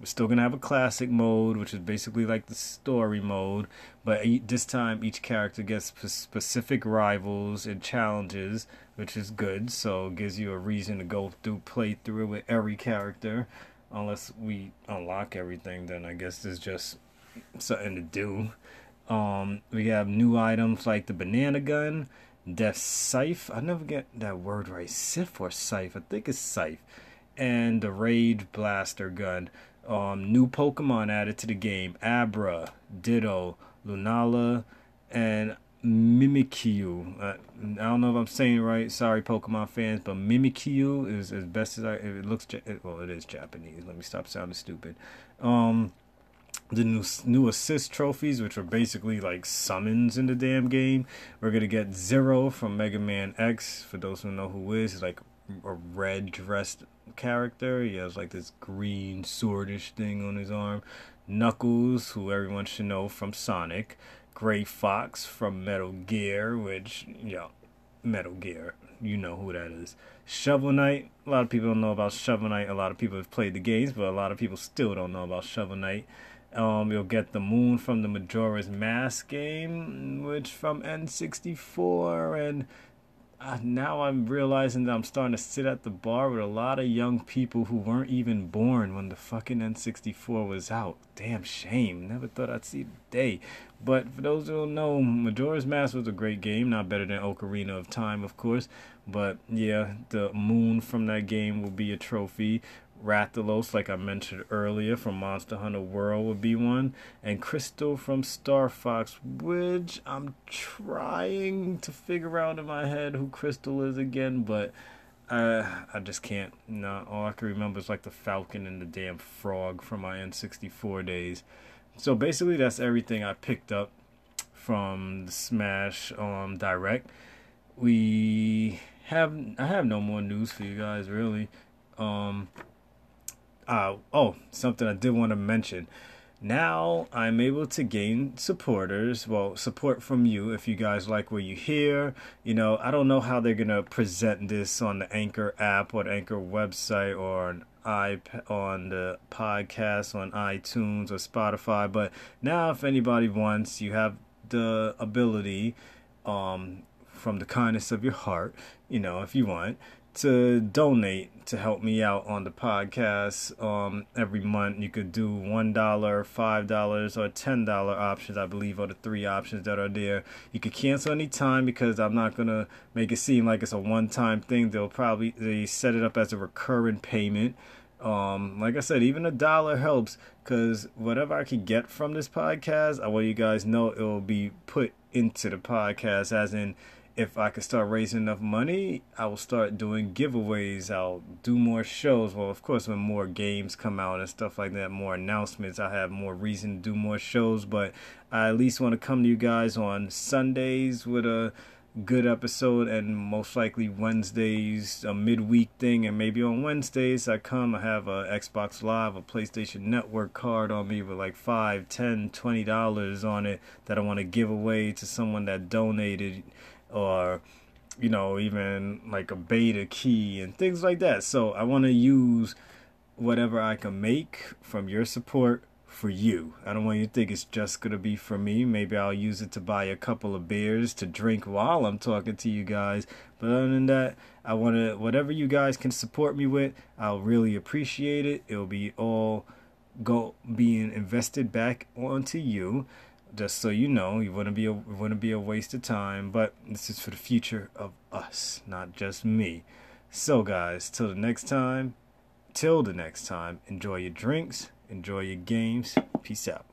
We're 0.00 0.06
still 0.06 0.26
gonna 0.26 0.42
have 0.42 0.54
a 0.54 0.58
classic 0.58 1.10
mode, 1.10 1.56
which 1.56 1.72
is 1.72 1.78
basically 1.78 2.26
like 2.26 2.46
the 2.46 2.56
story 2.56 3.20
mode, 3.20 3.68
but 4.04 4.22
this 4.46 4.64
time 4.64 5.04
each 5.04 5.22
character 5.22 5.62
gets 5.62 5.92
specific 6.06 6.84
rivals 6.84 7.66
and 7.66 7.80
challenges, 7.80 8.66
which 8.96 9.16
is 9.16 9.30
good. 9.30 9.70
So 9.70 10.08
it 10.08 10.16
gives 10.16 10.40
you 10.40 10.50
a 10.50 10.58
reason 10.58 10.98
to 10.98 11.04
go 11.04 11.32
through 11.42 11.62
play 11.64 11.98
through 12.02 12.26
with 12.26 12.44
every 12.48 12.74
character. 12.74 13.46
Unless 13.92 14.32
we 14.40 14.72
unlock 14.88 15.36
everything, 15.36 15.86
then 15.86 16.04
I 16.04 16.14
guess 16.14 16.38
there's 16.38 16.58
just 16.58 16.98
something 17.58 17.94
to 17.94 18.00
do. 18.00 18.52
Um, 19.08 19.62
we 19.70 19.88
have 19.88 20.08
new 20.08 20.38
items 20.38 20.86
like 20.86 21.06
the 21.06 21.12
banana 21.12 21.60
gun, 21.60 22.08
Death 22.52 22.76
Scythe. 22.76 23.50
I 23.52 23.60
never 23.60 23.84
get 23.84 24.06
that 24.14 24.38
word 24.38 24.68
right. 24.68 24.88
Sif 24.88 25.40
or 25.40 25.50
Scythe? 25.50 25.96
I 25.96 26.00
think 26.08 26.28
it's 26.28 26.38
Scythe. 26.38 26.82
And 27.36 27.82
the 27.82 27.90
Rage 27.90 28.46
Blaster 28.52 29.10
gun. 29.10 29.50
Um, 29.86 30.32
new 30.32 30.46
Pokemon 30.46 31.10
added 31.10 31.38
to 31.38 31.46
the 31.46 31.54
game: 31.54 31.96
Abra, 32.02 32.72
Ditto, 33.00 33.56
Lunala, 33.86 34.64
and 35.10 35.56
Mimikyu. 35.84 37.20
Uh, 37.20 37.36
I 37.80 37.84
don't 37.84 38.00
know 38.00 38.10
if 38.10 38.16
I'm 38.16 38.26
saying 38.26 38.60
right. 38.60 38.90
Sorry, 38.92 39.22
Pokemon 39.22 39.68
fans, 39.68 40.00
but 40.04 40.14
Mimikyu 40.14 41.12
is 41.12 41.32
as 41.32 41.44
best 41.44 41.78
as 41.78 41.84
I. 41.84 41.94
It 41.94 42.24
looks. 42.24 42.46
Well, 42.82 43.00
it 43.00 43.10
is 43.10 43.24
Japanese. 43.24 43.82
Let 43.84 43.96
me 43.96 44.02
stop 44.02 44.28
sounding 44.28 44.54
stupid. 44.54 44.94
Um, 45.40 45.92
the 46.72 46.84
new 46.84 47.04
new 47.24 47.48
assist 47.48 47.92
trophies, 47.92 48.40
which 48.40 48.56
are 48.56 48.62
basically 48.62 49.20
like 49.20 49.44
summons 49.44 50.16
in 50.16 50.26
the 50.26 50.34
damn 50.34 50.68
game. 50.68 51.06
We're 51.40 51.50
gonna 51.50 51.66
get 51.66 51.94
Zero 51.94 52.48
from 52.48 52.76
Mega 52.76 52.98
Man 52.98 53.34
X. 53.36 53.82
For 53.82 53.98
those 53.98 54.22
who 54.22 54.32
know 54.32 54.48
who 54.48 54.72
is, 54.72 54.92
he's 54.92 55.02
like 55.02 55.20
a 55.64 55.72
red 55.72 56.32
dressed 56.32 56.84
character. 57.14 57.82
He 57.82 57.96
has 57.96 58.16
like 58.16 58.30
this 58.30 58.52
green 58.60 59.22
swordish 59.22 59.90
thing 59.90 60.26
on 60.26 60.36
his 60.36 60.50
arm. 60.50 60.82
Knuckles, 61.28 62.12
who 62.12 62.32
everyone 62.32 62.64
should 62.64 62.86
know 62.86 63.08
from 63.08 63.32
Sonic. 63.32 63.98
Gray 64.34 64.64
Fox 64.64 65.26
from 65.26 65.64
Metal 65.64 65.92
Gear, 65.92 66.56
which 66.56 67.06
yeah, 67.22 67.48
Metal 68.02 68.32
Gear. 68.32 68.74
You 69.00 69.16
know 69.16 69.36
who 69.36 69.52
that 69.52 69.70
is. 69.70 69.94
Shovel 70.24 70.72
Knight. 70.72 71.10
A 71.26 71.30
lot 71.30 71.42
of 71.42 71.50
people 71.50 71.68
don't 71.68 71.80
know 71.80 71.92
about 71.92 72.12
Shovel 72.12 72.48
Knight. 72.48 72.70
A 72.70 72.74
lot 72.74 72.90
of 72.90 72.98
people 72.98 73.18
have 73.18 73.30
played 73.30 73.52
the 73.52 73.60
games, 73.60 73.92
but 73.92 74.04
a 74.04 74.10
lot 74.10 74.32
of 74.32 74.38
people 74.38 74.56
still 74.56 74.94
don't 74.94 75.12
know 75.12 75.24
about 75.24 75.44
Shovel 75.44 75.76
Knight. 75.76 76.06
Um, 76.54 76.92
you'll 76.92 77.04
get 77.04 77.32
the 77.32 77.40
moon 77.40 77.78
from 77.78 78.02
the 78.02 78.08
Majora's 78.08 78.68
Mask 78.68 79.28
game, 79.28 80.22
which 80.22 80.50
from 80.50 80.82
N64, 80.82 82.48
and 82.48 82.66
uh, 83.44 83.58
now 83.60 84.02
I'm 84.02 84.26
realizing 84.26 84.84
that 84.84 84.92
I'm 84.92 85.02
starting 85.02 85.32
to 85.32 85.42
sit 85.42 85.66
at 85.66 85.82
the 85.82 85.90
bar 85.90 86.30
with 86.30 86.40
a 86.40 86.46
lot 86.46 86.78
of 86.78 86.86
young 86.86 87.20
people 87.20 87.64
who 87.64 87.76
weren't 87.76 88.10
even 88.10 88.46
born 88.46 88.94
when 88.94 89.08
the 89.08 89.16
fucking 89.16 89.58
N64 89.58 90.46
was 90.46 90.70
out. 90.70 90.96
Damn 91.16 91.42
shame. 91.42 92.06
Never 92.06 92.28
thought 92.28 92.50
I'd 92.50 92.64
see 92.64 92.84
the 92.84 92.90
day. 93.10 93.40
But 93.84 94.08
for 94.14 94.20
those 94.20 94.46
who 94.46 94.58
don't 94.58 94.74
know, 94.74 95.02
Majora's 95.02 95.66
Mask 95.66 95.94
was 95.94 96.06
a 96.06 96.12
great 96.12 96.40
game. 96.40 96.70
Not 96.70 96.88
better 96.88 97.04
than 97.04 97.18
Ocarina 97.18 97.76
of 97.76 97.90
Time, 97.90 98.22
of 98.22 98.36
course. 98.36 98.68
But 99.08 99.38
yeah, 99.48 99.94
the 100.10 100.32
moon 100.32 100.80
from 100.80 101.06
that 101.06 101.26
game 101.26 101.62
will 101.62 101.70
be 101.70 101.92
a 101.92 101.96
trophy. 101.96 102.62
Rathalos, 103.04 103.74
like 103.74 103.90
I 103.90 103.96
mentioned 103.96 104.44
earlier, 104.50 104.96
from 104.96 105.16
Monster 105.16 105.56
Hunter 105.56 105.80
World 105.80 106.26
would 106.26 106.40
be 106.40 106.54
one, 106.54 106.94
and 107.22 107.42
Krystal 107.42 107.98
from 107.98 108.22
Star 108.22 108.68
Fox, 108.68 109.18
which 109.24 110.00
I'm 110.06 110.34
trying 110.46 111.78
to 111.78 111.90
figure 111.90 112.38
out 112.38 112.58
in 112.58 112.66
my 112.66 112.86
head 112.86 113.14
who 113.14 113.26
Krystal 113.28 113.86
is 113.88 113.98
again, 113.98 114.42
but 114.42 114.72
I 115.30 115.84
I 115.92 116.00
just 116.00 116.22
can't. 116.22 116.52
No, 116.68 117.06
all 117.10 117.26
I 117.26 117.32
can 117.32 117.48
remember 117.48 117.80
is 117.80 117.88
like 117.88 118.02
the 118.02 118.10
Falcon 118.10 118.66
and 118.66 118.80
the 118.80 118.86
damn 118.86 119.18
frog 119.18 119.82
from 119.82 120.02
my 120.02 120.18
N64 120.18 121.06
days. 121.06 121.42
So 121.96 122.14
basically, 122.14 122.56
that's 122.56 122.78
everything 122.78 123.24
I 123.24 123.34
picked 123.34 123.72
up 123.72 123.90
from 124.52 125.26
the 125.26 125.32
Smash 125.32 126.12
um 126.18 126.58
Direct. 126.58 127.08
We 127.76 128.80
have 129.06 129.34
I 129.58 129.66
have 129.66 129.86
no 129.86 130.00
more 130.00 130.20
news 130.22 130.52
for 130.52 130.64
you 130.64 130.78
guys 130.78 131.08
really. 131.08 131.48
Um. 131.98 132.48
Uh, 133.72 133.96
oh, 134.12 134.36
something 134.50 134.86
I 134.86 134.92
did 134.92 135.12
want 135.12 135.30
to 135.30 135.36
mention 135.36 135.88
now 136.42 137.06
I'm 137.12 137.40
able 137.40 137.66
to 137.66 137.84
gain 137.84 138.36
supporters. 138.36 139.28
Well, 139.28 139.56
support 139.56 140.02
from 140.02 140.26
you 140.26 140.50
if 140.50 140.66
you 140.66 140.74
guys 140.74 141.08
like 141.08 141.30
what 141.30 141.44
you 141.44 141.54
hear. 141.54 142.14
You 142.42 142.54
know, 142.54 142.78
I 142.78 142.90
don't 142.90 143.06
know 143.06 143.20
how 143.20 143.38
they're 143.40 143.54
gonna 143.54 143.82
present 143.82 144.48
this 144.48 144.82
on 144.82 144.98
the 144.98 145.12
Anchor 145.12 145.54
app 145.58 145.94
or 145.94 146.08
Anchor 146.08 146.36
website 146.36 147.18
or 147.18 147.48
on 147.48 147.64
iP- 147.86 148.50
on 148.50 148.88
the 148.88 149.18
podcast 149.30 150.14
on 150.14 150.32
iTunes 150.32 151.10
or 151.10 151.16
Spotify. 151.16 151.90
But 151.90 152.12
now, 152.42 152.70
if 152.72 152.82
anybody 152.82 153.28
wants, 153.28 153.80
you 153.80 153.92
have 153.92 154.16
the 154.48 154.96
ability, 154.98 155.76
um, 156.26 156.82
from 157.12 157.38
the 157.38 157.46
kindness 157.46 157.92
of 157.92 158.02
your 158.02 158.12
heart, 158.12 158.52
you 158.88 158.98
know, 158.98 159.22
if 159.22 159.34
you 159.36 159.46
want, 159.46 159.78
to 160.14 160.60
donate 160.60 161.46
to 161.46 161.56
help 161.56 161.82
me 161.82 162.02
out 162.02 162.26
on 162.26 162.44
the 162.44 162.50
podcast 162.50 163.60
um, 163.62 164.06
every 164.16 164.40
month. 164.40 164.78
You 164.80 164.88
could 164.88 165.12
do 165.12 165.28
$1, 165.28 165.74
$5, 165.74 167.16
or 167.16 167.28
$10 167.28 167.68
options, 167.68 168.38
I 168.38 168.46
believe, 168.46 168.78
are 168.78 168.86
the 168.86 168.94
three 168.94 169.26
options 169.26 169.64
that 169.64 169.78
are 169.78 169.88
there. 169.88 170.24
You 170.52 170.60
could 170.60 170.72
cancel 170.72 171.12
anytime 171.12 171.66
because 171.66 171.98
I'm 171.98 172.14
not 172.14 172.36
going 172.36 172.48
to 172.48 172.66
make 172.94 173.10
it 173.12 173.16
seem 173.16 173.46
like 173.46 173.62
it's 173.62 173.72
a 173.72 173.78
one 173.78 174.08
time 174.08 174.40
thing. 174.40 174.70
They'll 174.70 174.88
probably 174.88 175.34
they 175.36 175.66
set 175.66 175.94
it 175.94 176.02
up 176.02 176.16
as 176.16 176.32
a 176.32 176.36
recurring 176.36 177.00
payment. 177.00 177.56
Um, 178.00 178.60
like 178.60 178.76
I 178.76 178.80
said, 178.80 179.02
even 179.02 179.24
a 179.24 179.30
dollar 179.30 179.76
helps 179.76 180.18
because 180.42 180.88
whatever 180.96 181.34
I 181.34 181.44
can 181.44 181.64
get 181.64 181.88
from 181.88 182.14
this 182.14 182.28
podcast, 182.28 183.00
I 183.00 183.06
want 183.06 183.26
you 183.26 183.34
guys 183.34 183.64
know 183.64 183.90
it 183.90 184.00
will 184.00 184.20
be 184.20 184.50
put 184.66 184.92
into 185.12 185.50
the 185.50 185.56
podcast, 185.56 186.32
as 186.32 186.52
in 186.52 186.74
if 187.16 187.36
I 187.36 187.50
could 187.50 187.62
start 187.62 187.90
raising 187.90 188.20
enough 188.22 188.40
money, 188.40 189.02
I 189.18 189.26
will 189.26 189.36
start 189.36 189.76
doing 189.76 190.14
giveaways. 190.14 190.90
I'll 190.90 191.22
do 191.42 191.58
more 191.58 191.84
shows. 191.84 192.34
Well, 192.34 192.48
of 192.48 192.62
course, 192.62 192.88
when 192.88 192.98
more 192.98 193.26
games 193.26 193.76
come 193.76 194.00
out 194.00 194.20
and 194.20 194.28
stuff 194.28 194.58
like 194.58 194.72
that, 194.72 194.90
more 194.90 195.14
announcements, 195.14 195.78
I 195.78 195.92
have 195.92 196.10
more 196.10 196.34
reason 196.34 196.76
to 196.76 196.90
do 196.90 196.96
more 196.96 197.18
shows. 197.18 197.64
But 197.64 197.92
I 198.30 198.48
at 198.48 198.56
least 198.56 198.80
want 198.80 198.92
to 198.92 198.98
come 198.98 199.22
to 199.22 199.28
you 199.28 199.36
guys 199.36 199.76
on 199.76 200.10
Sundays 200.10 201.06
with 201.06 201.26
a 201.26 201.52
good 202.06 202.26
episode 202.26 202.88
and 202.88 203.14
most 203.14 203.54
likely 203.54 203.86
Wednesdays 203.86 205.04
a 205.04 205.12
midweek 205.12 205.68
thing 205.78 206.06
and 206.06 206.16
maybe 206.16 206.42
on 206.42 206.62
Wednesdays 206.62 207.28
I 207.28 207.36
come 207.36 207.74
I 207.74 207.82
have 207.82 208.08
a 208.08 208.24
Xbox 208.24 208.82
Live 208.82 209.14
a 209.14 209.20
PlayStation 209.20 209.82
Network 209.82 210.32
card 210.32 210.72
on 210.72 210.88
me 210.88 211.02
with 211.02 211.18
like 211.18 211.36
five, 211.36 211.90
ten, 211.90 212.30
twenty 212.30 212.64
dollars 212.64 213.24
on 213.24 213.44
it 213.44 213.60
that 213.84 213.98
I 213.98 214.00
want 214.00 214.18
to 214.18 214.24
give 214.24 214.48
away 214.48 214.92
to 214.92 215.04
someone 215.04 215.44
that 215.44 215.68
donated 215.68 216.42
or 216.90 217.42
you 218.00 218.08
know 218.08 218.38
even 218.38 219.02
like 219.10 219.30
a 219.30 219.36
beta 219.36 219.84
key 219.84 220.40
and 220.40 220.56
things 220.56 220.82
like 220.82 220.98
that. 221.00 221.22
So 221.22 221.50
i 221.52 221.62
want 221.62 221.84
to 221.84 221.92
use 221.92 222.54
whatever 223.16 223.60
i 223.60 223.76
can 223.76 224.00
make 224.00 224.54
from 224.62 224.88
your 224.88 225.04
support 225.04 225.62
for 225.92 226.08
you. 226.08 226.54
I 226.64 226.72
don't 226.72 226.84
want 226.84 226.98
you 226.98 227.06
to 227.06 227.12
think 227.12 227.30
it's 227.30 227.44
just 227.44 227.80
going 227.80 227.92
to 227.92 227.98
be 227.98 228.16
for 228.16 228.38
me. 228.38 228.64
Maybe 228.64 228.96
i'll 228.96 229.12
use 229.12 229.42
it 229.42 229.52
to 229.52 229.60
buy 229.60 229.84
a 229.84 229.96
couple 229.96 230.34
of 230.34 230.48
beers 230.48 230.94
to 230.94 231.06
drink 231.06 231.44
while 231.44 231.86
i'm 231.86 231.98
talking 231.98 232.36
to 232.36 232.50
you 232.50 232.64
guys. 232.64 233.06
But 233.38 233.50
other 233.50 233.68
than 233.68 233.86
that 233.86 234.16
i 234.44 234.54
want 234.54 234.76
to 234.76 234.96
whatever 234.96 235.30
you 235.30 235.46
guys 235.46 235.76
can 235.76 235.90
support 235.90 236.36
me 236.36 236.46
with 236.46 236.72
i'll 236.98 237.20
really 237.20 237.54
appreciate 237.54 238.26
it. 238.26 238.42
It'll 238.48 238.66
be 238.66 238.92
all 238.96 239.44
go 240.02 240.34
being 240.54 240.92
invested 240.92 241.52
back 241.52 241.86
onto 241.96 242.38
you. 242.38 242.86
Just 243.34 243.58
so 243.58 243.70
you 243.70 243.88
know, 243.88 244.20
it 244.20 244.28
wouldn't 244.28 244.56
be 244.56 244.66
a 244.66 244.72
wouldn't 244.72 245.20
be 245.20 245.32
a 245.32 245.40
waste 245.40 245.72
of 245.72 245.82
time. 245.82 246.30
But 246.30 246.54
this 246.68 246.90
is 246.90 246.98
for 246.98 247.10
the 247.10 247.16
future 247.16 247.70
of 247.74 247.92
us, 248.12 248.60
not 248.66 248.92
just 248.94 249.24
me. 249.24 249.64
So, 250.10 250.42
guys, 250.42 250.90
till 250.90 251.08
the 251.08 251.14
next 251.14 251.48
time, 251.48 251.94
till 252.52 252.82
the 252.82 252.92
next 252.92 253.26
time, 253.26 253.60
enjoy 253.66 253.96
your 253.96 254.10
drinks, 254.10 254.68
enjoy 254.92 255.20
your 255.20 255.36
games. 255.36 255.96
Peace 256.22 256.46
out. 256.46 256.71